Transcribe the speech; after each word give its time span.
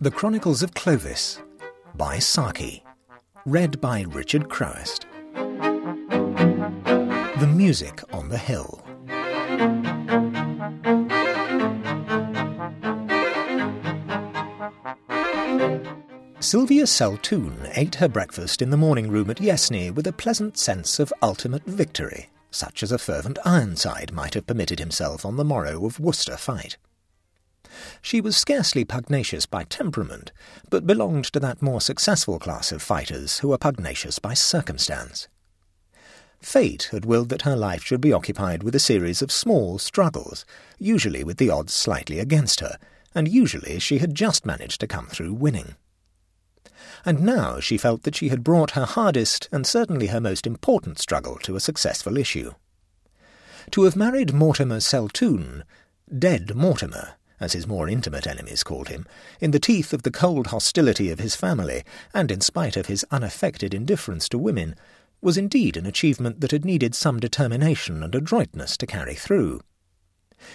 The 0.00 0.12
Chronicles 0.12 0.62
of 0.62 0.74
Clovis 0.74 1.42
by 1.96 2.20
Saki. 2.20 2.84
Read 3.44 3.80
by 3.80 4.02
Richard 4.02 4.48
Crowest. 4.48 5.06
The 5.34 5.92
Music 7.52 8.00
on 8.12 8.28
the 8.28 8.38
Hill. 8.38 8.80
Sylvia 16.38 16.84
Seltoun 16.84 17.72
ate 17.74 17.96
her 17.96 18.06
breakfast 18.06 18.62
in 18.62 18.70
the 18.70 18.76
morning 18.76 19.10
room 19.10 19.30
at 19.30 19.38
Yessney 19.38 19.92
with 19.92 20.06
a 20.06 20.12
pleasant 20.12 20.56
sense 20.56 21.00
of 21.00 21.12
ultimate 21.22 21.64
victory, 21.64 22.28
such 22.52 22.84
as 22.84 22.92
a 22.92 22.98
fervent 22.98 23.40
Ironside 23.44 24.12
might 24.12 24.34
have 24.34 24.46
permitted 24.46 24.78
himself 24.78 25.26
on 25.26 25.36
the 25.36 25.44
morrow 25.44 25.84
of 25.84 25.98
Worcester 25.98 26.36
fight. 26.36 26.76
She 28.00 28.20
was 28.20 28.36
scarcely 28.36 28.84
pugnacious 28.84 29.46
by 29.46 29.64
temperament, 29.64 30.32
but 30.70 30.86
belonged 30.86 31.26
to 31.26 31.40
that 31.40 31.62
more 31.62 31.80
successful 31.80 32.38
class 32.38 32.72
of 32.72 32.82
fighters 32.82 33.38
who 33.38 33.52
are 33.52 33.58
pugnacious 33.58 34.18
by 34.18 34.34
circumstance. 34.34 35.28
Fate 36.40 36.88
had 36.92 37.04
willed 37.04 37.28
that 37.30 37.42
her 37.42 37.56
life 37.56 37.82
should 37.82 38.00
be 38.00 38.12
occupied 38.12 38.62
with 38.62 38.74
a 38.74 38.80
series 38.80 39.22
of 39.22 39.32
small 39.32 39.78
struggles, 39.78 40.44
usually 40.78 41.24
with 41.24 41.36
the 41.36 41.50
odds 41.50 41.74
slightly 41.74 42.18
against 42.20 42.60
her, 42.60 42.78
and 43.14 43.28
usually 43.28 43.78
she 43.78 43.98
had 43.98 44.14
just 44.14 44.46
managed 44.46 44.80
to 44.80 44.86
come 44.86 45.06
through 45.06 45.32
winning. 45.32 45.74
And 47.04 47.20
now 47.20 47.60
she 47.60 47.76
felt 47.76 48.04
that 48.04 48.14
she 48.14 48.28
had 48.28 48.44
brought 48.44 48.72
her 48.72 48.84
hardest 48.84 49.48
and 49.50 49.66
certainly 49.66 50.08
her 50.08 50.20
most 50.20 50.46
important 50.46 50.98
struggle 50.98 51.36
to 51.42 51.56
a 51.56 51.60
successful 51.60 52.16
issue. 52.16 52.52
To 53.72 53.84
have 53.84 53.96
married 53.96 54.32
Mortimer 54.32 54.80
Seltoun, 54.80 55.64
dead 56.16 56.54
Mortimer, 56.54 57.14
as 57.40 57.52
his 57.52 57.66
more 57.66 57.88
intimate 57.88 58.26
enemies 58.26 58.64
called 58.64 58.88
him, 58.88 59.06
in 59.40 59.50
the 59.50 59.60
teeth 59.60 59.92
of 59.92 60.02
the 60.02 60.10
cold 60.10 60.48
hostility 60.48 61.10
of 61.10 61.18
his 61.18 61.36
family, 61.36 61.84
and 62.12 62.30
in 62.30 62.40
spite 62.40 62.76
of 62.76 62.86
his 62.86 63.04
unaffected 63.10 63.72
indifference 63.72 64.28
to 64.28 64.38
women, 64.38 64.74
was 65.20 65.36
indeed 65.36 65.76
an 65.76 65.86
achievement 65.86 66.40
that 66.40 66.52
had 66.52 66.64
needed 66.64 66.94
some 66.94 67.18
determination 67.18 68.02
and 68.02 68.14
adroitness 68.14 68.76
to 68.76 68.86
carry 68.86 69.14
through. 69.14 69.60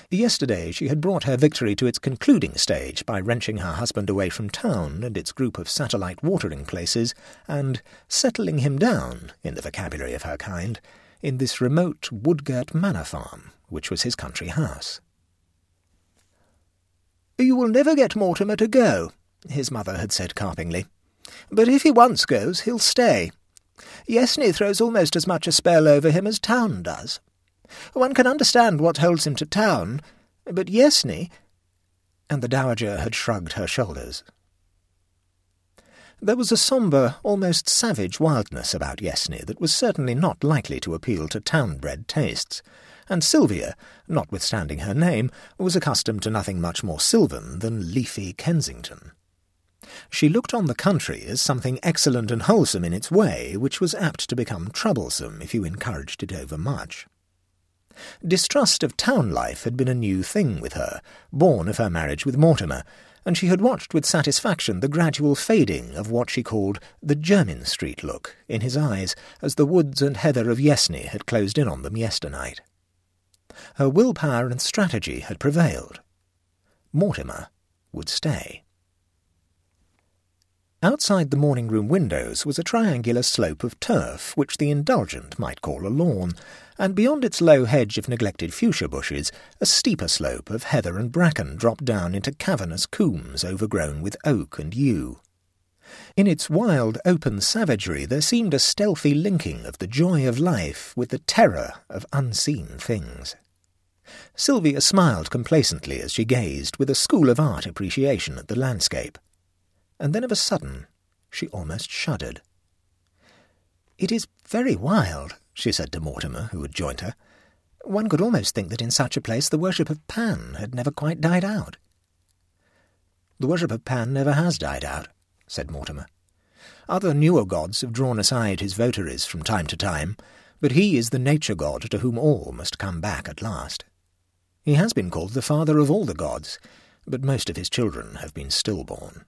Yesterday 0.10 0.72
she 0.72 0.88
had 0.88 1.02
brought 1.02 1.26
her 1.26 1.36
victory 1.36 1.76
to 1.76 1.86
its 1.86 2.00
concluding 2.00 2.56
stage 2.56 3.06
by 3.06 3.20
wrenching 3.20 3.58
her 3.58 3.74
husband 3.74 4.10
away 4.10 4.30
from 4.30 4.50
town 4.50 5.04
and 5.04 5.18
its 5.18 5.34
group 5.34 5.58
of 5.58 5.70
satellite 5.70 6.24
watering 6.24 6.64
places, 6.64 7.14
and 7.48 7.82
settling 8.08 8.60
him 8.60 8.80
down, 8.80 9.34
in 9.44 9.56
the 9.56 9.62
vocabulary 9.62 10.14
of 10.14 10.24
her 10.24 10.38
kind, 10.38 10.80
in 11.22 11.38
this 11.38 11.60
remote 11.60 12.10
wood-girt 12.12 12.74
manor 12.74 13.04
farm, 13.04 13.52
which 13.68 13.92
was 13.92 14.04
his 14.04 14.16
country 14.16 14.48
house. 14.48 15.02
You 17.38 17.56
will 17.56 17.68
never 17.68 17.96
get 17.96 18.16
Mortimer 18.16 18.56
to 18.58 18.68
go, 18.68 19.12
his 19.50 19.72
mother 19.72 19.98
had 19.98 20.12
said 20.12 20.36
carpingly. 20.36 20.86
But 21.52 21.68
if 21.68 21.84
he 21.84 21.92
once 21.92 22.26
goes, 22.26 22.62
he'll 22.62 22.80
stay. 22.80 23.32
Yessney 24.08 24.54
throws 24.54 24.80
almost 24.80 25.16
as 25.16 25.26
much 25.26 25.48
a 25.48 25.52
spell 25.52 25.88
over 25.88 26.12
him 26.12 26.28
as 26.28 26.40
town 26.40 26.84
does. 26.84 27.20
One 27.94 28.14
can 28.14 28.28
understand 28.28 28.80
what 28.80 28.98
holds 28.98 29.26
him 29.26 29.36
to 29.38 29.46
town, 29.46 30.02
but 30.46 30.68
Yessney... 30.68 31.30
And 32.30 32.42
the 32.42 32.48
Dowager 32.48 32.98
had 32.98 33.16
shrugged 33.16 33.54
her 33.54 33.68
shoulders. 33.68 34.24
There 36.22 36.38
was 36.38 36.52
a 36.52 36.58
sombre, 36.58 37.18
almost 37.24 37.68
savage 37.68 38.20
wildness 38.20 38.74
about 38.74 39.00
Yessney 39.00 39.46
that 39.46 39.60
was 39.60 39.74
certainly 39.74 40.16
not 40.16 40.44
likely 40.44 40.80
to 40.82 40.94
appeal 40.94 41.28
to 41.30 41.40
town-bred 41.40 42.08
tastes, 42.08 42.62
and 43.10 43.24
Sylvia, 43.24 43.76
notwithstanding 44.08 44.80
her 44.80 44.94
name, 44.94 45.32
was 45.58 45.76
accustomed 45.76 46.24
to 46.24 46.30
nothing 46.30 46.60
much 46.62 46.84
more 46.84 47.00
sylvan 47.00 47.60
than 47.60 47.94
leafy 47.94 48.34
Kensington. 48.34 49.12
She 50.10 50.30
looked 50.30 50.54
on 50.54 50.68
the 50.68 50.76
country 50.76 51.24
as 51.26 51.42
something 51.42 51.80
excellent 51.84 52.32
and 52.32 52.44
wholesome 52.44 52.86
in 52.86 52.94
its 52.94 53.12
way, 53.12 53.58
which 53.58 53.82
was 53.82 53.94
apt 53.96 54.30
to 54.30 54.36
become 54.36 54.72
troublesome 54.72 55.42
if 55.42 55.54
you 55.54 55.66
encouraged 55.66 56.24
it 56.24 56.34
overmuch. 56.34 57.06
Distrust 58.26 58.84
of 58.84 58.98
town 58.98 59.32
life 59.32 59.66
had 59.66 59.78
been 59.78 59.88
a 59.88 59.94
new 59.94 60.24
thing 60.24 60.60
with 60.60 60.74
her, 60.74 61.02
born 61.32 61.68
of 61.68 61.78
her 61.78 61.90
marriage 61.90 62.26
with 62.26 62.38
Mortimer, 62.38 62.84
and 63.26 63.38
she 63.38 63.48
had 63.48 63.62
watched 63.62 63.94
with 63.94 64.06
satisfaction 64.06 64.80
the 64.80 64.88
gradual 64.88 65.36
fading 65.36 65.96
of 65.96 66.10
what 66.10 66.30
she 66.30 66.44
called 66.44 66.80
the 67.02 67.16
Jermyn 67.16 67.66
Street 67.66 68.04
look 68.04 68.36
in 68.48 68.62
his 68.62 68.76
eyes 68.76 69.16
as 69.42 69.56
the 69.56 69.66
woods 69.66 70.02
and 70.02 70.18
heather 70.18 70.50
of 70.50 70.60
Yessney 70.60 71.06
had 71.06 71.26
closed 71.26 71.58
in 71.58 71.68
on 71.68 71.84
them 71.84 71.96
yesternight. 71.96 72.62
Her 73.76 73.90
willpower 73.90 74.50
and 74.50 74.62
strategy 74.62 75.22
had 75.22 75.40
prevailed. 75.40 76.02
Mortimer 76.92 77.48
would 77.92 78.10
stay. 78.10 78.64
Outside 80.84 81.32
the 81.32 81.38
morning 81.38 81.70
room 81.70 81.88
windows 81.88 82.46
was 82.46 82.60
a 82.60 82.64
triangular 82.64 83.24
slope 83.24 83.64
of 83.64 83.80
turf 83.80 84.36
which 84.36 84.58
the 84.58 84.70
indulgent 84.70 85.40
might 85.40 85.62
call 85.62 85.88
a 85.88 85.90
lawn, 85.90 86.34
and 86.78 86.94
beyond 86.94 87.24
its 87.24 87.40
low 87.40 87.64
hedge 87.64 87.98
of 87.98 88.10
neglected 88.10 88.54
fuchsia 88.54 88.90
bushes, 88.90 89.32
a 89.62 89.66
steeper 89.66 90.10
slope 90.10 90.50
of 90.50 90.64
heather 90.64 90.98
and 91.00 91.12
bracken 91.12 91.56
dropped 91.56 91.86
down 91.86 92.14
into 92.14 92.34
cavernous 92.34 92.86
combes 92.86 93.46
overgrown 93.46 94.02
with 94.02 94.18
oak 94.26 94.60
and 94.60 94.76
yew. 94.76 95.22
In 96.18 96.28
its 96.28 96.50
wild, 96.50 96.98
open 97.06 97.40
savagery 97.40 98.06
there 98.06 98.22
seemed 98.22 98.54
a 98.54 98.60
stealthy 98.60 99.14
linking 99.14 99.66
of 99.66 99.78
the 99.78 99.88
joy 99.88 100.28
of 100.28 100.38
life 100.38 100.94
with 100.98 101.10
the 101.10 101.20
terror 101.20 101.76
of 101.90 102.06
unseen 102.12 102.68
things. 102.78 103.36
Sylvia 104.36 104.82
smiled 104.82 105.30
complacently 105.30 106.02
as 106.02 106.12
she 106.12 106.26
gazed 106.26 106.78
with 106.78 106.90
a 106.90 106.96
school 106.96 107.30
of 107.30 107.40
art 107.40 107.66
appreciation 107.66 108.38
at 108.38 108.48
the 108.48 108.58
landscape. 108.58 109.18
And 110.00 110.14
then 110.14 110.24
of 110.24 110.32
a 110.32 110.36
sudden 110.36 110.88
she 111.30 111.48
almost 111.50 111.90
shuddered. 111.90 112.42
It 113.98 114.12
is 114.12 114.28
very 114.48 114.76
wild, 114.76 115.38
she 115.54 115.72
said 115.72 115.92
to 115.92 116.00
Mortimer, 116.00 116.50
who 116.52 116.62
had 116.64 116.74
joined 116.74 117.02
her. 117.02 117.14
One 117.84 118.10
could 118.10 118.22
almost 118.22 118.56
think 118.56 118.70
that 118.70 118.82
in 118.82 118.92
such 118.92 119.16
a 119.16 119.22
place 119.22 119.50
the 119.50 119.58
worship 119.60 119.90
of 119.90 120.06
Pan 120.08 120.56
had 120.60 120.74
never 120.74 120.92
quite 120.92 121.22
died 121.22 121.46
out. 121.46 121.78
The 123.40 123.48
worship 123.48 123.72
of 123.72 123.86
Pan 123.86 124.14
never 124.14 124.34
has 124.34 124.58
died 124.58 124.84
out, 124.84 125.10
said 125.48 125.70
Mortimer. 125.70 126.08
Other 126.90 127.14
newer 127.14 127.46
gods 127.46 127.82
have 127.82 127.94
drawn 127.94 128.20
aside 128.20 128.62
his 128.62 128.74
votaries 128.74 129.26
from 129.26 129.44
time 129.44 129.68
to 129.68 129.78
time, 129.78 130.18
but 130.60 130.72
he 130.72 130.98
is 130.98 131.12
the 131.12 131.20
nature 131.20 131.56
god 131.56 131.90
to 131.92 132.00
whom 132.00 132.18
all 132.18 132.52
must 132.54 132.80
come 132.80 133.00
back 133.00 133.30
at 133.30 133.42
last. 133.42 133.86
He 134.64 134.76
has 134.76 134.94
been 134.94 135.12
called 135.12 135.32
the 135.32 135.42
father 135.42 135.78
of 135.78 135.92
all 135.92 136.06
the 136.06 136.14
gods, 136.14 136.58
but 137.06 137.22
most 137.22 137.50
of 137.50 137.58
his 137.58 137.70
children 137.70 138.16
have 138.16 138.34
been 138.34 138.50
stillborn. 138.50 139.26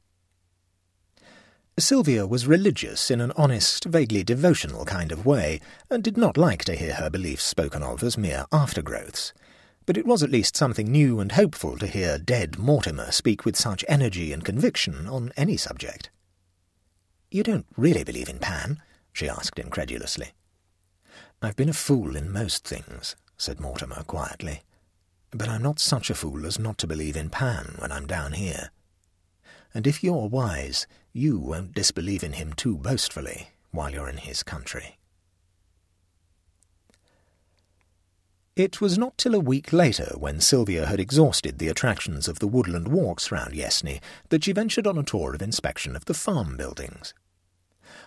Sylvia 1.78 2.25
was 2.25 2.47
religious 2.47 3.12
in 3.12 3.19
an 3.19 3.34
honest, 3.35 3.84
vaguely 3.84 4.24
devotional 4.24 4.85
kind 4.85 5.12
of 5.12 5.25
way, 5.25 5.59
and 5.90 6.01
did 6.01 6.16
not 6.16 6.38
like 6.38 6.63
to 6.63 6.75
hear 6.75 6.94
her 6.94 7.09
beliefs 7.09 7.44
spoken 7.44 7.84
of 7.84 8.01
as 8.01 8.18
mere 8.18 8.45
aftergrowths. 8.53 9.34
But 9.85 9.97
it 9.97 10.06
was 10.06 10.24
at 10.24 10.31
least 10.31 10.56
something 10.56 10.90
new 10.90 11.19
and 11.19 11.34
hopeful 11.34 11.78
to 11.79 11.88
hear 11.88 12.18
dead 12.18 12.57
Mortimer 12.57 13.12
speak 13.12 13.44
with 13.44 13.57
such 13.57 13.84
energy 13.90 14.31
and 14.31 14.45
conviction 14.45 15.06
on 15.06 15.34
any 15.35 15.57
subject. 15.57 16.09
You 17.29 17.44
don't 17.44 17.66
really 17.75 18.06
believe 18.06 18.29
in 18.29 18.40
Pan? 18.40 18.81
she 19.12 19.28
asked 19.28 19.59
incredulously. 19.59 20.29
I've 21.41 21.57
been 21.57 21.69
a 21.69 21.74
fool 21.74 22.16
in 22.16 22.31
most 22.31 22.66
things, 22.66 23.18
said 23.35 23.59
Mortimer 23.59 24.03
quietly. 24.03 24.62
But 25.35 25.50
I'm 25.50 25.63
not 25.63 25.79
such 25.79 26.09
a 26.09 26.16
fool 26.16 26.46
as 26.46 26.57
not 26.57 26.78
to 26.78 26.88
believe 26.88 27.18
in 27.18 27.29
Pan 27.29 27.75
when 27.79 27.91
I'm 27.91 28.07
down 28.07 28.31
here. 28.31 28.72
And 29.73 29.85
if 29.85 30.01
you're 30.01 30.29
wise, 30.29 30.88
you 31.12 31.38
won't 31.38 31.73
disbelieve 31.73 32.23
in 32.23 32.34
him 32.34 32.53
too 32.53 32.78
boastfully 32.78 33.50
while 33.72 33.91
you're 33.91 34.07
in 34.07 34.16
his 34.16 34.44
country. 34.44 34.97
It 38.56 38.80
was 38.80 38.98
not 38.98 39.18
till 39.18 39.36
a 39.36 39.39
week 39.42 39.74
later, 39.74 40.13
when 40.18 40.39
Sylvia 40.39 40.86
had 40.86 41.01
exhausted 41.01 41.60
the 41.60 41.68
attractions 41.68 42.30
of 42.30 42.39
the 42.39 42.48
woodland 42.48 42.88
walks 42.88 43.30
round 43.30 43.54
Yessney, 43.54 44.00
that 44.30 44.45
she 44.45 44.54
ventured 44.54 44.88
on 44.88 44.98
a 44.98 45.04
tour 45.04 45.36
of 45.36 45.42
inspection 45.42 45.98
of 45.98 46.06
the 46.06 46.13
farm 46.13 46.56
buildings. 46.56 47.13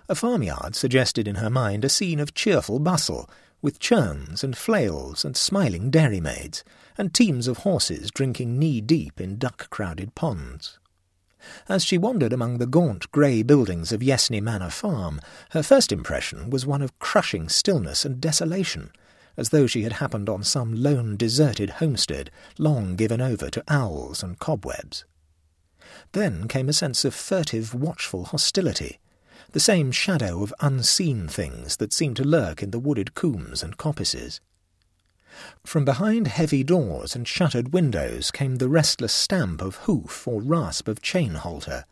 A 0.08 0.14
farmyard 0.14 0.74
suggested 0.74 1.28
in 1.28 1.34
her 1.34 1.50
mind 1.50 1.84
a 1.84 1.90
scene 1.90 2.20
of 2.20 2.32
cheerful 2.32 2.78
bustle, 2.78 3.28
with 3.60 3.78
churns 3.78 4.44
and 4.44 4.56
flails 4.56 5.24
and 5.24 5.36
smiling 5.36 5.90
dairymaids, 5.90 6.62
and 6.96 7.12
teams 7.12 7.48
of 7.48 7.58
horses 7.58 8.10
drinking 8.10 8.58
knee-deep 8.58 9.20
in 9.20 9.38
duck-crowded 9.38 10.14
ponds. 10.14 10.78
As 11.68 11.84
she 11.84 11.98
wandered 11.98 12.32
among 12.32 12.58
the 12.58 12.66
gaunt 12.66 13.10
grey 13.12 13.42
buildings 13.42 13.92
of 13.92 14.00
Yessney 14.00 14.40
Manor 14.42 14.70
Farm, 14.70 15.20
her 15.50 15.62
first 15.62 15.92
impression 15.92 16.50
was 16.50 16.66
one 16.66 16.82
of 16.82 16.98
crushing 16.98 17.48
stillness 17.48 18.04
and 18.04 18.20
desolation, 18.20 18.90
as 19.36 19.50
though 19.50 19.66
she 19.66 19.84
had 19.84 19.94
happened 19.94 20.28
on 20.28 20.42
some 20.42 20.74
lone 20.74 21.16
deserted 21.16 21.70
homestead 21.70 22.30
long 22.58 22.96
given 22.96 23.20
over 23.20 23.48
to 23.50 23.62
owls 23.68 24.22
and 24.22 24.40
cobwebs. 24.40 25.04
Then 26.12 26.48
came 26.48 26.68
a 26.68 26.72
sense 26.72 27.04
of 27.04 27.14
furtive, 27.14 27.72
watchful 27.72 28.24
hostility, 28.24 28.98
the 29.52 29.60
same 29.60 29.90
shadow 29.90 30.42
of 30.42 30.54
unseen 30.60 31.26
things 31.26 31.76
that 31.78 31.92
seemed 31.92 32.16
to 32.16 32.24
lurk 32.24 32.62
in 32.62 32.70
the 32.70 32.78
wooded 32.78 33.14
combes 33.14 33.62
and 33.62 33.76
coppices. 33.76 34.40
From 35.64 35.84
behind 35.84 36.26
heavy 36.26 36.64
doors 36.64 37.14
and 37.14 37.26
shuttered 37.26 37.72
windows 37.72 38.30
came 38.30 38.56
the 38.56 38.68
restless 38.68 39.12
stamp 39.12 39.62
of 39.62 39.76
hoof 39.76 40.26
or 40.26 40.42
rasp 40.42 40.88
of 40.88 41.00
chain 41.00 41.34
halter, 41.34 41.84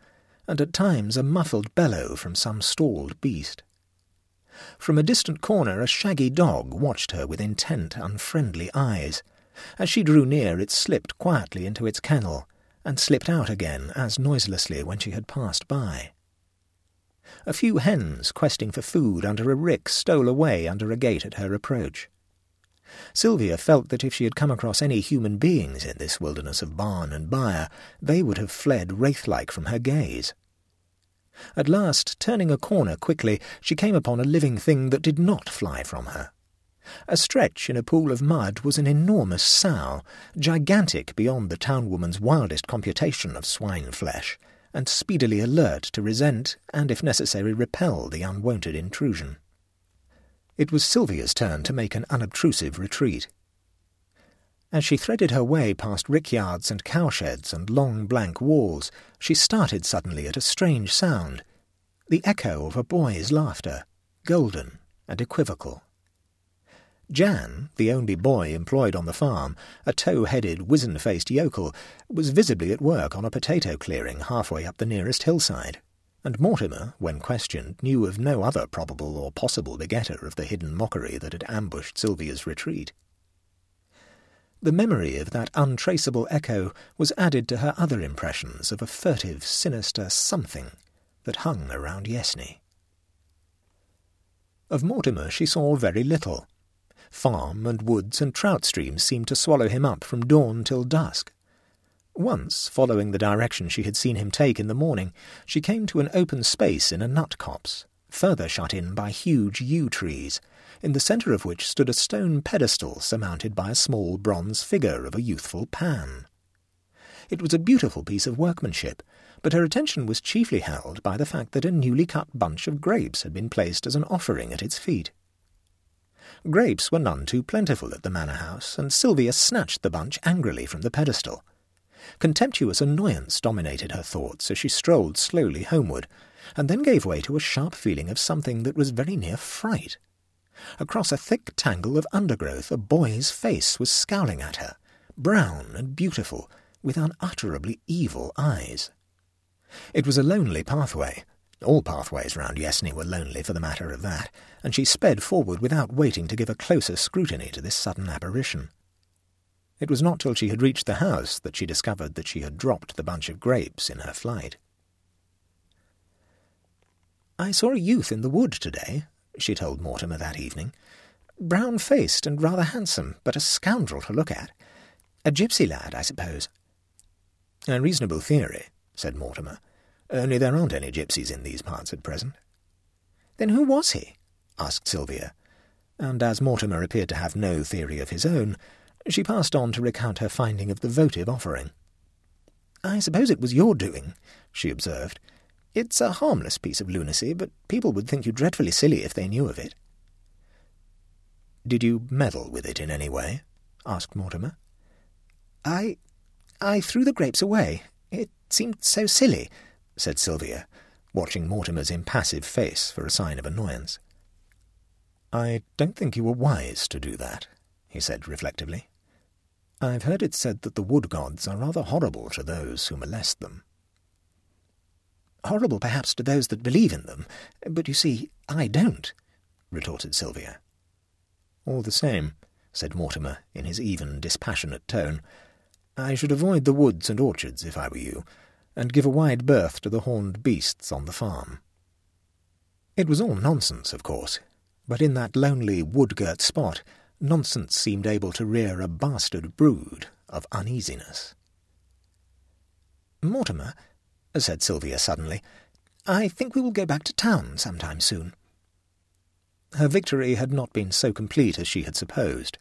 and 0.47 0.61
at 0.61 0.73
times 0.73 1.17
a 1.17 1.23
muffled 1.23 1.73
bellow 1.73 2.15
from 2.15 2.35
some 2.35 2.61
stalled 2.61 3.19
beast. 3.21 3.63
From 4.77 4.97
a 4.97 5.03
distant 5.03 5.41
corner 5.41 5.81
a 5.81 5.87
shaggy 5.87 6.29
dog 6.29 6.73
watched 6.73 7.11
her 7.11 7.27
with 7.27 7.39
intent, 7.39 7.95
unfriendly 7.95 8.69
eyes. 8.73 9.23
As 9.79 9.89
she 9.89 10.03
drew 10.03 10.25
near, 10.25 10.59
it 10.59 10.71
slipped 10.71 11.17
quietly 11.17 11.65
into 11.65 11.85
its 11.85 11.99
kennel, 11.99 12.47
and 12.83 12.99
slipped 12.99 13.29
out 13.29 13.49
again 13.49 13.91
as 13.95 14.19
noiselessly 14.19 14.83
when 14.83 14.99
she 14.99 15.11
had 15.11 15.27
passed 15.27 15.67
by. 15.67 16.11
A 17.45 17.53
few 17.53 17.77
hens 17.77 18.31
questing 18.31 18.71
for 18.71 18.81
food 18.81 19.25
under 19.25 19.51
a 19.51 19.55
rick 19.55 19.89
stole 19.89 20.27
away 20.27 20.67
under 20.67 20.91
a 20.91 20.97
gate 20.97 21.25
at 21.25 21.35
her 21.35 21.53
approach. 21.53 22.09
Sylvia 23.13 23.57
felt 23.57 23.89
that 23.89 24.03
if 24.03 24.13
she 24.13 24.23
had 24.23 24.35
come 24.35 24.51
across 24.51 24.81
any 24.81 24.99
human 25.01 25.37
beings 25.37 25.85
in 25.85 25.97
this 25.97 26.21
wilderness 26.21 26.61
of 26.61 26.77
barn 26.77 27.11
and 27.11 27.29
byre, 27.29 27.69
they 28.01 28.23
would 28.23 28.37
have 28.37 28.51
fled 28.51 28.99
wraith-like 28.99 29.51
from 29.51 29.65
her 29.65 29.79
gaze. 29.79 30.33
At 31.55 31.69
last, 31.69 32.19
turning 32.19 32.49
a 32.49 32.57
corner 32.57 32.95
quickly, 32.95 33.39
she 33.61 33.75
came 33.75 33.93
upon 33.93 34.19
a 34.19 34.23
living 34.23 34.57
thing 34.57 34.89
that 34.89 35.01
did 35.01 35.19
not 35.19 35.49
fly 35.49 35.83
from 35.83 36.07
her. 36.07 36.31
Astretch 37.07 37.69
in 37.69 37.75
a 37.75 37.83
pool 37.83 38.11
of 38.11 38.21
mud 38.21 38.61
was 38.61 38.77
an 38.77 38.87
enormous 38.87 39.43
sow, 39.43 40.01
gigantic 40.39 41.15
beyond 41.15 41.49
the 41.49 41.57
town-woman's 41.57 42.21
wildest 42.21 42.67
computation 42.67 43.35
of 43.35 43.45
swine 43.45 43.91
flesh, 43.91 44.39
and 44.73 44.87
speedily 44.87 45.39
alert 45.39 45.83
to 45.83 46.01
resent 46.01 46.57
and, 46.73 46.91
if 46.91 47.01
necessary, 47.01 47.53
repel 47.53 48.09
the 48.09 48.21
unwonted 48.21 48.75
intrusion. 48.75 49.37
It 50.57 50.71
was 50.71 50.83
Sylvia's 50.83 51.33
turn 51.33 51.63
to 51.63 51.73
make 51.73 51.95
an 51.95 52.05
unobtrusive 52.09 52.79
retreat. 52.79 53.27
As 54.71 54.83
she 54.83 54.97
threaded 54.97 55.31
her 55.31 55.43
way 55.43 55.73
past 55.73 56.09
rickyards 56.09 56.69
and 56.69 56.83
cowsheds 56.83 57.53
and 57.53 57.69
long 57.69 58.05
blank 58.05 58.41
walls, 58.41 58.91
she 59.17 59.33
started 59.33 59.85
suddenly 59.85 60.27
at 60.27 60.35
a 60.35 60.41
strange 60.41 60.91
sound, 60.91 61.43
the 62.09 62.21
echo 62.25 62.65
of 62.65 62.75
a 62.75 62.83
boy's 62.83 63.31
laughter, 63.31 63.85
golden 64.25 64.79
and 65.07 65.21
equivocal. 65.21 65.83
Jan, 67.11 67.69
the 67.77 67.91
only 67.91 68.15
boy 68.15 68.53
employed 68.53 68.95
on 68.95 69.05
the 69.05 69.13
farm, 69.13 69.55
a 69.85 69.93
tow-headed, 69.93 70.67
wizen-faced 70.67 71.31
yokel, 71.31 71.73
was 72.09 72.29
visibly 72.29 72.71
at 72.71 72.81
work 72.81 73.15
on 73.15 73.25
a 73.25 73.29
potato 73.31 73.77
clearing 73.77 74.19
halfway 74.19 74.65
up 74.65 74.77
the 74.77 74.85
nearest 74.85 75.23
hillside 75.23 75.81
and 76.27 76.41
Mortimer, 76.41 76.93
when 76.99 77.19
questioned, 77.19 77.77
knew 77.81 78.05
of 78.05 78.19
no 78.19 78.43
other 78.43 78.67
probable 78.67 79.17
or 79.17 79.31
possible 79.31 79.77
begetter 79.77 80.25
of 80.25 80.35
the 80.35 80.43
hidden 80.43 80.75
mockery 80.75 81.17
that 81.17 81.31
had 81.31 81.45
ambushed 81.47 81.97
Sylvia's 81.97 82.45
retreat. 82.45 82.91
The 84.61 84.73
memory 84.73 85.15
of 85.15 85.29
that 85.29 85.49
untraceable 85.53 86.27
echo 86.29 86.73
was 86.97 87.13
added 87.17 87.47
to 87.47 87.57
her 87.57 87.73
other 87.77 88.01
impressions 88.01 88.73
of 88.73 88.81
a 88.81 88.87
furtive, 88.87 89.45
sinister 89.45 90.09
something 90.09 90.71
that 91.23 91.37
hung 91.37 91.71
around 91.71 92.07
Yessney. 92.07 92.57
Of 94.69 94.83
Mortimer 94.83 95.29
she 95.29 95.45
saw 95.45 95.77
very 95.77 96.03
little. 96.03 96.45
Farm 97.09 97.65
and 97.65 97.81
woods 97.81 98.21
and 98.21 98.33
trout 98.33 98.65
streams 98.65 99.03
seemed 99.03 99.27
to 99.27 99.35
swallow 99.35 99.67
him 99.67 99.85
up 99.85 100.03
from 100.03 100.25
dawn 100.25 100.63
till 100.63 100.83
dusk. 100.83 101.31
Once, 102.15 102.67
following 102.67 103.11
the 103.11 103.17
direction 103.17 103.69
she 103.69 103.83
had 103.83 103.95
seen 103.95 104.15
him 104.15 104.31
take 104.31 104.59
in 104.59 104.67
the 104.67 104.73
morning, 104.73 105.13
she 105.45 105.61
came 105.61 105.85
to 105.85 105.99
an 105.99 106.09
open 106.13 106.43
space 106.43 106.91
in 106.91 107.01
a 107.01 107.07
nut 107.07 107.37
copse, 107.37 107.85
further 108.09 108.49
shut 108.49 108.73
in 108.73 108.95
by 108.95 109.11
huge 109.11 109.61
yew 109.61 109.89
trees, 109.89 110.41
in 110.81 110.93
the 110.93 110.99
centre 110.99 111.33
of 111.33 111.45
which 111.45 111.67
stood 111.67 111.89
a 111.89 111.93
stone 111.93 112.41
pedestal 112.41 112.99
surmounted 112.99 113.53
by 113.53 113.69
a 113.69 113.75
small 113.75 114.17
bronze 114.17 114.63
figure 114.63 115.05
of 115.05 115.13
a 115.15 115.21
youthful 115.21 115.67
Pan. 115.67 116.25
It 117.29 117.41
was 117.41 117.53
a 117.53 117.59
beautiful 117.59 118.03
piece 118.03 118.25
of 118.25 118.37
workmanship, 118.37 119.03
but 119.41 119.53
her 119.53 119.63
attention 119.63 120.05
was 120.05 120.21
chiefly 120.21 120.59
held 120.59 121.03
by 121.03 121.17
the 121.17 121.25
fact 121.25 121.51
that 121.51 121.65
a 121.65 121.71
newly 121.71 122.05
cut 122.05 122.27
bunch 122.33 122.67
of 122.67 122.81
grapes 122.81 123.23
had 123.23 123.33
been 123.33 123.49
placed 123.49 123.85
as 123.85 123.95
an 123.95 124.05
offering 124.05 124.53
at 124.53 124.61
its 124.63 124.77
feet. 124.77 125.11
Grapes 126.49 126.91
were 126.91 126.99
none 126.99 127.25
too 127.25 127.43
plentiful 127.43 127.93
at 127.93 128.03
the 128.03 128.09
manor 128.09 128.33
house, 128.33 128.77
and 128.77 128.91
Sylvia 128.91 129.33
snatched 129.33 129.81
the 129.81 129.89
bunch 129.89 130.19
angrily 130.23 130.65
from 130.65 130.81
the 130.81 130.91
pedestal. 130.91 131.43
Contemptuous 132.19 132.81
annoyance 132.81 133.41
dominated 133.41 133.91
her 133.91 134.03
thoughts 134.03 134.49
as 134.49 134.57
she 134.57 134.69
strolled 134.69 135.17
slowly 135.17 135.63
homeward, 135.63 136.07
and 136.55 136.69
then 136.69 136.81
gave 136.81 137.05
way 137.05 137.21
to 137.21 137.35
a 137.35 137.41
sharp 137.41 137.75
feeling 137.75 138.09
of 138.09 138.19
something 138.19 138.63
that 138.63 138.77
was 138.77 138.91
very 138.91 139.15
near 139.15 139.37
fright. 139.37 139.97
Across 140.79 141.11
a 141.11 141.17
thick 141.17 141.51
tangle 141.55 141.97
of 141.97 142.07
undergrowth 142.11 142.71
a 142.71 142.77
boy's 142.77 143.29
face 143.29 143.79
was 143.79 143.91
scowling 143.91 144.41
at 144.41 144.55
her, 144.57 144.75
brown 145.17 145.75
and 145.75 145.95
beautiful, 145.95 146.49
with 146.81 146.97
unutterably 146.97 147.79
evil 147.87 148.31
eyes. 148.37 148.91
It 149.93 150.05
was 150.05 150.17
a 150.17 150.23
lonely 150.23 150.63
pathway. 150.63 151.25
All 151.63 151.81
pathways 151.81 152.37
round 152.37 152.57
Yessney 152.57 152.93
were 152.93 153.03
lonely 153.03 153.41
for 153.41 153.53
the 153.53 153.59
matter 153.59 153.89
of 153.91 154.01
that, 154.03 154.29
and 154.63 154.75
she 154.75 154.85
sped 154.85 155.23
forward 155.23 155.59
without 155.59 155.91
waiting 155.91 156.27
to 156.27 156.35
give 156.35 156.49
a 156.49 156.55
closer 156.55 156.95
scrutiny 156.95 157.49
to 157.51 157.61
this 157.61 157.75
sudden 157.75 158.07
apparition. 158.09 158.69
It 159.79 159.89
was 159.89 160.01
not 160.01 160.19
till 160.19 160.33
she 160.33 160.49
had 160.49 160.61
reached 160.61 160.85
the 160.85 160.95
house 160.95 161.39
that 161.39 161.55
she 161.55 161.65
discovered 161.65 162.15
that 162.15 162.27
she 162.27 162.41
had 162.41 162.57
dropped 162.57 162.95
the 162.95 163.03
bunch 163.03 163.29
of 163.29 163.39
grapes 163.39 163.89
in 163.89 163.99
her 163.99 164.13
flight. 164.13 164.57
I 167.39 167.51
saw 167.51 167.71
a 167.71 167.77
youth 167.77 168.11
in 168.11 168.21
the 168.21 168.29
wood 168.29 168.51
today, 168.51 169.05
she 169.37 169.53
told 169.53 169.81
Mortimer 169.81 170.17
that 170.17 170.39
evening. 170.39 170.73
Brown-faced 171.39 172.25
and 172.25 172.41
rather 172.41 172.63
handsome, 172.63 173.15
but 173.23 173.35
a 173.35 173.39
scoundrel 173.39 174.01
to 174.01 174.13
look 174.13 174.31
at. 174.31 174.51
A 175.23 175.31
gipsy 175.31 175.67
lad, 175.67 175.93
I 175.93 176.01
suppose. 176.01 176.49
A 177.67 177.79
reasonable 177.79 178.19
theory, 178.19 178.67
said 178.95 179.15
Mortimer. 179.15 179.59
Only 180.09 180.37
there 180.37 180.55
aren't 180.55 180.73
any 180.73 180.91
gipsies 180.91 181.31
in 181.31 181.43
these 181.43 181.61
parts 181.61 181.91
at 181.93 182.03
present. 182.03 182.33
Then 183.37 183.49
who 183.49 183.63
was 183.63 183.91
he? 183.91 184.15
asked 184.57 184.87
Sylvia. 184.87 185.33
And 185.99 186.21
as 186.21 186.41
Mortimer 186.41 186.83
appeared 186.83 187.09
to 187.09 187.15
have 187.15 187.35
no 187.35 187.63
theory 187.63 187.99
of 187.99 188.09
his 188.09 188.25
own, 188.25 188.55
she 189.09 189.23
passed 189.23 189.55
on 189.55 189.71
to 189.73 189.81
recount 189.81 190.19
her 190.19 190.29
finding 190.29 190.71
of 190.71 190.81
the 190.81 190.89
votive 190.89 191.29
offering. 191.29 191.71
I 192.83 192.99
suppose 192.99 193.29
it 193.29 193.41
was 193.41 193.53
your 193.53 193.75
doing, 193.75 194.13
she 194.51 194.69
observed. 194.69 195.19
It's 195.73 196.01
a 196.01 196.13
harmless 196.13 196.57
piece 196.57 196.81
of 196.81 196.89
lunacy, 196.89 197.33
but 197.33 197.51
people 197.67 197.91
would 197.93 198.07
think 198.07 198.25
you 198.25 198.31
dreadfully 198.31 198.71
silly 198.71 199.03
if 199.03 199.13
they 199.13 199.27
knew 199.27 199.47
of 199.47 199.59
it. 199.59 199.75
Did 201.65 201.83
you 201.83 202.07
meddle 202.09 202.49
with 202.49 202.65
it 202.65 202.79
in 202.79 202.89
any 202.89 203.09
way? 203.09 203.41
asked 203.85 204.15
Mortimer. 204.15 204.57
I... 205.65 205.97
I 206.59 206.81
threw 206.81 207.05
the 207.05 207.13
grapes 207.13 207.41
away. 207.41 207.83
It 208.09 208.29
seemed 208.49 208.77
so 208.83 209.05
silly, 209.05 209.49
said 209.97 210.19
Sylvia, 210.19 210.67
watching 211.13 211.47
Mortimer's 211.47 211.91
impassive 211.91 212.45
face 212.45 212.91
for 212.91 213.05
a 213.05 213.11
sign 213.11 213.39
of 213.39 213.45
annoyance. 213.45 213.99
I 215.33 215.63
don't 215.75 215.95
think 215.95 216.15
you 216.15 216.23
were 216.23 216.31
wise 216.31 216.87
to 216.87 216.99
do 216.99 217.17
that, 217.17 217.47
he 217.89 217.99
said 217.99 218.27
reflectively. 218.27 218.87
I've 219.81 220.03
heard 220.03 220.23
it 220.23 220.33
said 220.33 220.61
that 220.61 220.75
the 220.75 220.83
wood 220.83 221.09
gods 221.09 221.47
are 221.47 221.57
rather 221.57 221.83
horrible 221.83 222.29
to 222.31 222.43
those 222.43 222.87
who 222.87 222.97
molest 222.97 223.39
them. 223.39 223.63
Horrible 225.43 225.79
perhaps 225.79 226.15
to 226.15 226.23
those 226.23 226.47
that 226.47 226.63
believe 226.63 226.93
in 226.93 227.03
them, 227.03 227.25
but 227.69 227.87
you 227.87 227.93
see, 227.93 228.31
I 228.47 228.67
don't, 228.67 229.13
retorted 229.71 230.15
Sylvia. 230.15 230.59
All 231.65 231.81
the 231.81 231.91
same, 231.91 232.33
said 232.71 232.95
Mortimer 232.95 233.39
in 233.53 233.65
his 233.65 233.79
even, 233.79 234.19
dispassionate 234.19 234.87
tone, 234.87 235.21
I 235.97 236.15
should 236.15 236.31
avoid 236.31 236.65
the 236.65 236.73
woods 236.73 237.09
and 237.09 237.19
orchards 237.19 237.63
if 237.63 237.77
I 237.77 237.87
were 237.87 237.97
you, 237.97 238.23
and 238.77 238.93
give 238.93 239.05
a 239.05 239.09
wide 239.09 239.45
berth 239.45 239.81
to 239.81 239.89
the 239.89 240.01
horned 240.01 240.43
beasts 240.43 240.91
on 240.91 241.05
the 241.05 241.11
farm. 241.11 241.59
It 242.95 243.09
was 243.09 243.19
all 243.19 243.35
nonsense, 243.35 243.91
of 243.91 244.03
course, 244.03 244.39
but 244.87 245.01
in 245.01 245.15
that 245.15 245.35
lonely 245.35 245.81
wood-girt 245.81 246.41
spot 246.41 246.83
nonsense 247.19 247.75
seemed 247.75 248.05
able 248.05 248.31
to 248.31 248.45
rear 248.45 248.79
a 248.79 248.87
bastard 248.87 249.57
brood 249.57 250.07
of 250.29 250.45
uneasiness. 250.51 251.33
Mortimer, 253.23 253.73
said 254.37 254.61
Sylvia 254.61 254.99
suddenly, 254.99 255.41
I 256.05 256.27
think 256.27 256.53
we 256.53 256.61
will 256.61 256.71
go 256.71 256.85
back 256.85 257.03
to 257.05 257.13
town 257.13 257.57
sometime 257.57 257.99
soon. 257.99 258.35
Her 259.73 259.87
victory 259.87 260.35
had 260.35 260.53
not 260.53 260.71
been 260.71 260.91
so 260.91 261.11
complete 261.11 261.57
as 261.57 261.67
she 261.67 261.81
had 261.81 261.95
supposed. 261.95 262.59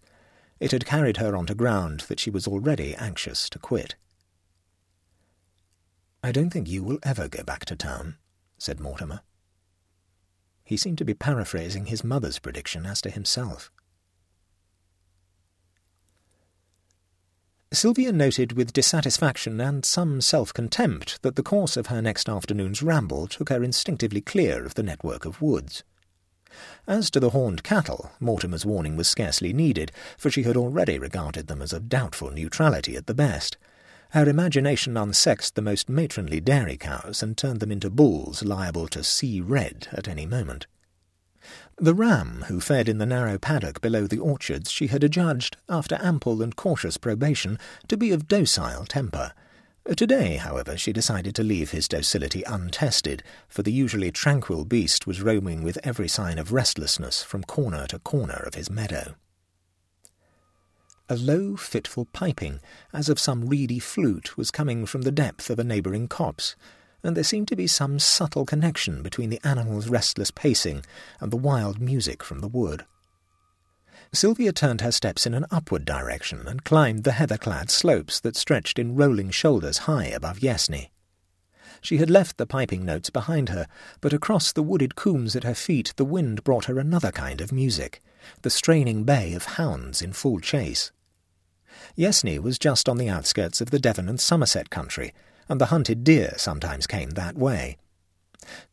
It 0.61 0.73
had 0.73 0.87
carried 0.87 1.18
her 1.18 1.37
onto 1.37 1.54
ground 1.54 2.00
that 2.08 2.18
she 2.18 2.30
was 2.30 2.49
already 2.49 2.94
anxious 2.94 3.50
to 3.50 3.58
quit. 3.58 3.94
I 6.26 6.33
don't 6.33 6.50
think 6.50 6.68
you 6.68 6.83
will 6.83 6.99
ever 7.04 7.28
go 7.28 7.45
back 7.45 7.64
to 7.66 7.76
town, 7.76 8.16
said 8.59 8.80
Mortimer. 8.80 9.21
He 10.64 10.76
seemed 10.76 10.99
to 10.99 11.04
be 11.04 11.14
paraphrasing 11.14 11.87
his 11.87 12.02
mother's 12.02 12.40
prediction 12.40 12.85
as 12.85 13.00
to 13.02 13.11
himself. 13.11 13.71
Sylvia 17.73 18.11
noted 18.11 18.54
with 18.54 18.73
dissatisfaction 18.73 19.61
and 19.61 19.85
some 19.85 20.21
self-contempt 20.21 21.23
that 21.23 21.37
the 21.37 21.45
course 21.45 21.76
of 21.76 21.87
her 21.87 22.02
next 22.02 22.28
afternoon's 22.28 22.83
ramble 22.83 23.28
took 23.28 23.49
her 23.49 23.62
instinctively 23.62 24.21
clear 24.21 24.66
of 24.66 24.75
the 24.75 24.83
network 24.83 25.26
of 25.26 25.40
woods. 25.40 25.85
As 26.88 27.09
to 27.12 27.21
the 27.21 27.30
horned 27.30 27.62
cattle, 27.62 28.11
Mortimer's 28.18 28.66
warning 28.66 28.97
was 28.97 29.06
scarcely 29.06 29.52
needed, 29.52 29.92
for 30.18 30.28
she 30.28 30.42
had 30.42 30.56
already 30.56 30.99
regarded 30.99 31.47
them 31.47 31.62
as 31.62 31.73
of 31.73 31.88
doubtful 31.88 32.33
neutrality 32.33 32.97
at 32.97 33.06
the 33.06 33.14
best, 33.14 33.56
Her 34.10 34.28
imagination 34.28 34.94
unsexed 34.94 35.54
the 35.54 35.62
most 35.62 35.88
matronly 35.88 36.40
dairy 36.40 36.76
cows 36.76 37.22
and 37.22 37.36
turned 37.36 37.60
them 37.60 37.72
into 37.72 37.90
bulls 37.90 38.42
liable 38.42 38.88
to 38.88 39.04
see 39.04 39.40
red 39.40 39.88
at 39.92 40.08
any 40.08 40.26
moment. 40.26 40.66
The 41.78 41.94
ram 41.94 42.44
who 42.48 42.60
fed 42.60 42.88
in 42.88 42.98
the 42.98 43.06
narrow 43.06 43.38
paddock 43.38 43.80
below 43.80 44.06
the 44.06 44.18
orchards 44.18 44.70
she 44.70 44.86
had 44.86 45.04
adjudged, 45.04 45.56
after 45.68 45.98
ample 46.00 46.42
and 46.42 46.56
cautious 46.56 46.96
probation, 46.96 47.58
to 47.88 47.96
be 47.96 48.10
of 48.12 48.28
docile 48.28 48.86
temper. 48.86 49.32
Today, 49.94 50.36
however, 50.36 50.76
she 50.76 50.92
decided 50.92 51.34
to 51.36 51.44
leave 51.44 51.70
his 51.70 51.86
docility 51.86 52.42
untested, 52.44 53.22
for 53.48 53.62
the 53.62 53.72
usually 53.72 54.10
tranquil 54.10 54.64
beast 54.64 55.06
was 55.06 55.22
roaming 55.22 55.62
with 55.62 55.78
every 55.84 56.08
sign 56.08 56.38
of 56.38 56.52
restlessness 56.52 57.22
from 57.22 57.44
corner 57.44 57.86
to 57.88 57.98
corner 57.98 58.42
of 58.46 58.54
his 58.54 58.70
meadow. 58.70 59.14
A 61.08 61.14
low, 61.14 61.54
fitful 61.54 62.06
piping, 62.06 62.58
as 62.92 63.08
of 63.08 63.20
some 63.20 63.48
reedy 63.48 63.78
flute, 63.78 64.36
was 64.36 64.50
coming 64.50 64.86
from 64.86 65.02
the 65.02 65.12
depth 65.12 65.50
of 65.50 65.60
a 65.60 65.64
neighbouring 65.64 66.08
copse, 66.08 66.56
and 67.04 67.16
there 67.16 67.22
seemed 67.22 67.46
to 67.46 67.54
be 67.54 67.68
some 67.68 68.00
subtle 68.00 68.44
connection 68.44 69.02
between 69.02 69.30
the 69.30 69.40
animal's 69.46 69.88
restless 69.88 70.32
pacing 70.32 70.82
and 71.20 71.30
the 71.30 71.36
wild 71.36 71.80
music 71.80 72.25
from 72.25 72.40
the 72.40 72.48
wood. 72.48 72.86
Sylvia 74.12 74.52
turned 74.52 74.80
her 74.80 74.90
steps 74.90 75.26
in 75.26 75.34
an 75.34 75.46
upward 75.48 75.84
direction 75.84 76.48
and 76.48 76.64
climbed 76.64 77.04
the 77.04 77.12
heather-clad 77.12 77.70
slopes 77.70 78.18
that 78.18 78.34
stretched 78.34 78.76
in 78.76 78.96
rolling 78.96 79.30
shoulders 79.30 79.78
high 79.78 80.06
above 80.06 80.40
Yessney. 80.40 80.90
She 81.80 81.98
had 81.98 82.10
left 82.10 82.36
the 82.36 82.46
piping 82.46 82.84
notes 82.84 83.10
behind 83.10 83.50
her, 83.50 83.68
but 84.00 84.12
across 84.12 84.50
the 84.50 84.62
wooded 84.62 84.96
combes 84.96 85.36
at 85.36 85.44
her 85.44 85.54
feet 85.54 85.94
the 85.96 86.04
wind 86.04 86.42
brought 86.42 86.64
her 86.64 86.80
another 86.80 87.12
kind 87.12 87.40
of 87.40 87.52
music, 87.52 88.02
the 88.42 88.50
straining 88.50 89.04
bay 89.04 89.34
of 89.34 89.44
hounds 89.44 90.02
in 90.02 90.12
full 90.12 90.40
chase. 90.40 90.90
Yessney 91.96 92.38
was 92.38 92.58
just 92.58 92.88
on 92.88 92.98
the 92.98 93.08
outskirts 93.08 93.60
of 93.60 93.70
the 93.70 93.78
Devon 93.78 94.08
and 94.08 94.20
Somerset 94.20 94.68
country, 94.68 95.14
and 95.48 95.58
the 95.60 95.66
hunted 95.66 96.04
deer 96.04 96.34
sometimes 96.36 96.86
came 96.86 97.10
that 97.10 97.36
way. 97.36 97.78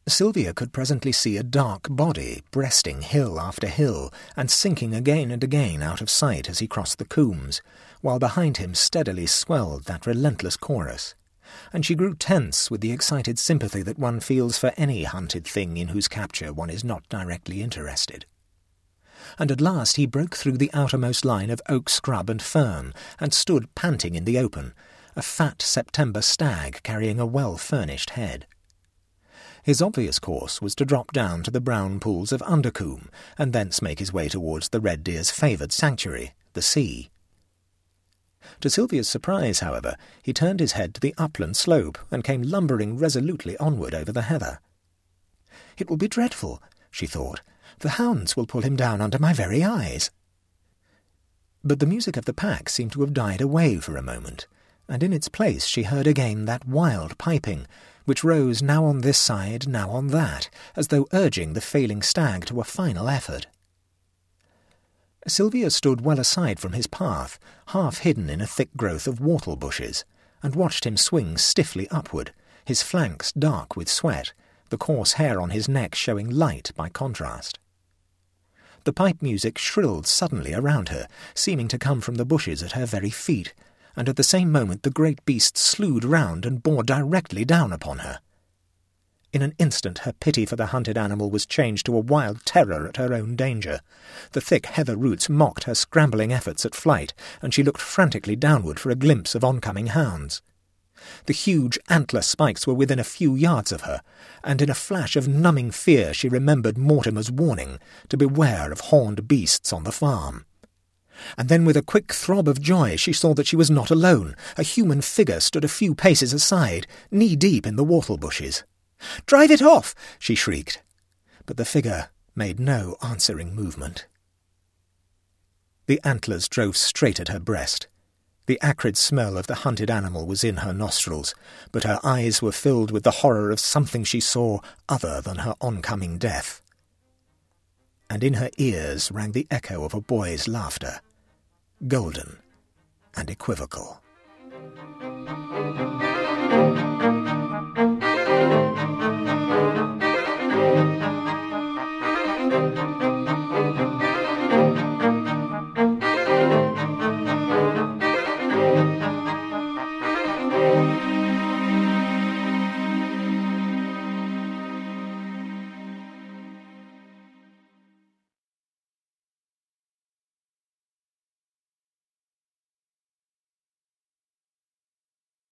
Sylvia 0.07 0.53
could 0.53 0.73
presently 0.73 1.13
see 1.13 1.37
a 1.37 1.43
dark 1.43 1.87
body 1.89 2.43
breasting 2.51 3.01
hill 3.01 3.39
after 3.39 3.67
hill 3.67 4.13
and 4.35 4.51
sinking 4.51 4.93
again 4.93 5.31
and 5.31 5.43
again 5.43 5.81
out 5.81 6.01
of 6.01 6.09
sight 6.09 6.49
as 6.49 6.59
he 6.59 6.67
crossed 6.67 6.97
the 6.97 7.05
combes, 7.05 7.61
while 8.01 8.19
behind 8.19 8.57
him 8.57 8.75
steadily 8.75 9.25
swelled 9.25 9.85
that 9.85 10.05
relentless 10.05 10.57
chorus. 10.57 11.15
And 11.71 11.85
she 11.85 11.95
grew 11.95 12.15
tense 12.15 12.69
with 12.69 12.81
the 12.81 12.91
excited 12.91 13.39
sympathy 13.39 13.81
that 13.83 13.97
one 13.99 14.19
feels 14.19 14.57
for 14.57 14.73
any 14.75 15.03
hunted 15.03 15.45
thing 15.45 15.77
in 15.77 15.89
whose 15.89 16.07
capture 16.07 16.51
one 16.51 16.69
is 16.69 16.83
not 16.83 17.07
directly 17.07 17.61
interested. 17.61 18.25
And 19.39 19.51
at 19.51 19.61
last 19.61 19.95
he 19.95 20.05
broke 20.05 20.35
through 20.35 20.57
the 20.57 20.71
outermost 20.73 21.25
line 21.25 21.49
of 21.49 21.61
oak 21.69 21.89
scrub 21.89 22.29
and 22.29 22.41
fern 22.41 22.93
and 23.19 23.33
stood 23.33 23.73
panting 23.75 24.15
in 24.15 24.25
the 24.25 24.37
open, 24.37 24.73
a 25.15 25.21
fat 25.21 25.61
September 25.61 26.21
stag 26.21 26.81
carrying 26.83 27.19
a 27.19 27.25
well-furnished 27.25 28.11
head. 28.11 28.47
His 29.63 29.81
obvious 29.81 30.19
course 30.19 30.61
was 30.61 30.75
to 30.75 30.85
drop 30.85 31.13
down 31.13 31.41
to 31.43 31.51
the 31.51 31.61
brown 31.61 32.01
pools 32.01 32.33
of 32.33 32.41
Undercombe, 32.41 33.09
and 33.37 33.53
thence 33.53 33.81
make 33.81 33.99
his 33.99 34.11
way 34.11 34.27
towards 34.27 34.69
the 34.69 34.81
red 34.81 35.03
deer's 35.03 35.31
favoured 35.31 35.71
sanctuary, 35.71 36.33
the 36.51 36.61
sea. 36.61 37.09
To 38.59 38.69
Sylvia's 38.69 39.07
surprise, 39.07 39.61
however, 39.61 39.95
he 40.21 40.33
turned 40.33 40.59
his 40.59 40.73
head 40.73 40.93
to 40.95 40.99
the 40.99 41.15
upland 41.17 41.55
slope 41.55 41.97
and 42.11 42.25
came 42.25 42.41
lumbering 42.41 42.97
resolutely 42.97 43.55
onward 43.57 43.95
over 43.95 44.11
the 44.11 44.23
heather. 44.23 44.59
It 45.77 45.89
will 45.89 45.97
be 45.97 46.09
dreadful, 46.09 46.61
she 46.91 47.07
thought. 47.07 47.39
The 47.83 47.99
hounds 47.99 48.37
will 48.37 48.45
pull 48.45 48.61
him 48.61 48.77
down 48.77 49.01
under 49.01 49.19
my 49.19 49.33
very 49.33 49.61
eyes. 49.61 50.09
But 51.65 51.81
the 51.81 51.85
music 51.85 52.15
of 52.15 52.23
the 52.23 52.33
pack 52.33 52.69
seemed 52.69 52.93
to 52.93 53.01
have 53.01 53.13
died 53.13 53.41
away 53.41 53.75
for 53.75 53.97
a 53.97 54.01
moment, 54.01 54.47
and 54.87 55.03
in 55.03 55.11
its 55.11 55.27
place 55.27 55.65
she 55.65 55.83
heard 55.83 56.07
again 56.07 56.45
that 56.45 56.65
wild 56.65 57.17
piping, 57.17 57.67
which 58.05 58.23
rose 58.23 58.63
now 58.63 58.85
on 58.85 58.99
this 58.99 59.17
side, 59.17 59.67
now 59.67 59.89
on 59.89 60.07
that, 60.07 60.49
as 60.77 60.87
though 60.87 61.09
urging 61.11 61.51
the 61.51 61.59
failing 61.59 62.01
stag 62.01 62.45
to 62.45 62.61
a 62.61 62.63
final 62.63 63.09
effort. 63.09 63.47
Sylvia 65.27 65.69
stood 65.69 65.99
well 65.99 66.21
aside 66.21 66.61
from 66.61 66.71
his 66.71 66.87
path, 66.87 67.37
half 67.67 67.97
hidden 67.97 68.29
in 68.29 68.39
a 68.39 68.47
thick 68.47 68.69
growth 68.77 69.07
of 69.07 69.19
whortle 69.19 69.57
bushes, 69.59 70.05
and 70.41 70.55
watched 70.55 70.85
him 70.85 70.95
swing 70.95 71.37
stiffly 71.37 71.89
upward, 71.89 72.33
his 72.63 72.81
flanks 72.81 73.33
dark 73.33 73.75
with 73.75 73.89
sweat, 73.89 74.31
the 74.69 74.77
coarse 74.77 75.13
hair 75.13 75.41
on 75.41 75.49
his 75.49 75.67
neck 75.67 75.95
showing 75.95 76.29
light 76.29 76.71
by 76.77 76.87
contrast. 76.87 77.59
The 78.85 78.93
pipe 78.93 79.21
music 79.21 79.57
shrilled 79.57 80.05
suddenly 80.05 80.53
around 80.53 80.89
her, 80.89 81.07
seeming 81.33 81.69
to 81.69 81.77
come 81.77 82.01
from 82.01 82.15
the 82.15 82.25
bushes 82.25 82.61
at 82.61 82.73
her 82.73 82.85
very 82.85 83.09
feet, 83.09 83.53
and 83.95 84.09
at 84.09 84.17
the 84.17 84.23
same 84.23 84.51
moment 84.51 84.83
the 84.83 84.89
great 84.89 85.23
beast 85.25 85.57
slewed 85.57 86.03
round 86.03 86.45
and 86.45 86.61
bore 86.61 86.83
directly 86.83 87.45
down 87.45 87.71
upon 87.71 87.99
her. 87.99 88.19
In 89.31 89.41
an 89.41 89.55
instant 89.57 89.99
her 89.99 90.13
pity 90.13 90.45
for 90.45 90.55
the 90.55 90.67
hunted 90.67 90.97
animal 90.97 91.31
was 91.31 91.45
changed 91.45 91.85
to 91.85 91.95
a 91.95 92.01
wild 92.01 92.45
terror 92.45 92.87
at 92.87 92.97
her 92.97 93.13
own 93.13 93.35
danger. 93.35 93.79
The 94.33 94.41
thick 94.41 94.65
heather 94.65 94.95
roots 94.95 95.29
mocked 95.29 95.63
her 95.63 95.73
scrambling 95.73 96.33
efforts 96.33 96.65
at 96.65 96.75
flight, 96.75 97.13
and 97.41 97.53
she 97.53 97.63
looked 97.63 97.81
frantically 97.81 98.35
downward 98.35 98.79
for 98.79 98.91
a 98.91 98.95
glimpse 98.95 99.33
of 99.33 99.43
oncoming 99.43 99.87
hounds. 99.87 100.41
The 101.25 101.33
huge 101.33 101.77
antler 101.89 102.21
spikes 102.21 102.65
were 102.65 102.73
within 102.73 102.99
a 102.99 103.03
few 103.03 103.35
yards 103.35 103.71
of 103.71 103.81
her, 103.81 104.01
and 104.43 104.61
in 104.61 104.69
a 104.69 104.75
flash 104.75 105.15
of 105.15 105.27
numbing 105.27 105.71
fear 105.71 106.13
she 106.13 106.29
remembered 106.29 106.77
Mortimer's 106.77 107.31
warning 107.31 107.79
to 108.09 108.17
beware 108.17 108.71
of 108.71 108.81
horned 108.81 109.27
beasts 109.27 109.73
on 109.73 109.83
the 109.83 109.91
farm 109.91 110.45
and 111.37 111.49
then 111.49 111.65
with 111.65 111.77
a 111.77 111.81
quick 111.81 112.13
throb 112.13 112.47
of 112.47 112.61
joy 112.61 112.95
she 112.95 113.13
saw 113.13 113.33
that 113.33 113.47
she 113.47 113.55
was 113.55 113.69
not 113.69 113.91
alone. 113.91 114.35
A 114.57 114.63
human 114.63 115.01
figure 115.01 115.39
stood 115.39 115.63
a 115.63 115.69
few 115.69 115.95
paces 115.95 116.33
aside, 116.33 116.87
knee-deep 117.11 117.65
in 117.65 117.75
the 117.75 117.83
whortle 117.83 118.19
bushes. 118.19 118.63
"'Drive 119.25 119.51
it 119.51 119.61
off!' 119.61 119.95
she 120.19 120.35
shrieked. 120.35 120.81
But 121.45 121.57
the 121.57 121.65
figure 121.65 122.09
made 122.35 122.59
no 122.59 122.95
answering 123.01 123.55
movement. 123.55 124.07
The 125.85 125.99
antlers 126.03 126.47
drove 126.47 126.77
straight 126.77 127.19
at 127.19 127.27
her 127.27 127.39
breast. 127.39 127.87
The 128.45 128.59
acrid 128.61 128.97
smell 128.97 129.37
of 129.37 129.47
the 129.47 129.55
hunted 129.55 129.89
animal 129.89 130.25
was 130.25 130.43
in 130.43 130.57
her 130.57 130.73
nostrils, 130.73 131.33
but 131.71 131.83
her 131.83 131.99
eyes 132.03 132.41
were 132.41 132.51
filled 132.51 132.91
with 132.91 133.03
the 133.03 133.11
horror 133.21 133.51
of 133.51 133.59
something 133.59 134.03
she 134.03 134.19
saw 134.19 134.59
other 134.89 135.21
than 135.21 135.37
her 135.37 135.55
oncoming 135.61 136.17
death 136.17 136.61
and 138.13 138.23
in 138.23 138.35
her 138.35 138.51
ears 138.59 139.11
rang 139.11 139.31
the 139.31 139.47
echo 139.49 139.83
of 139.83 139.95
a 139.95 139.99
boy's 139.99 140.47
laughter, 140.47 141.01
golden 141.87 142.37
and 143.15 143.27
equivocal. 143.27 144.03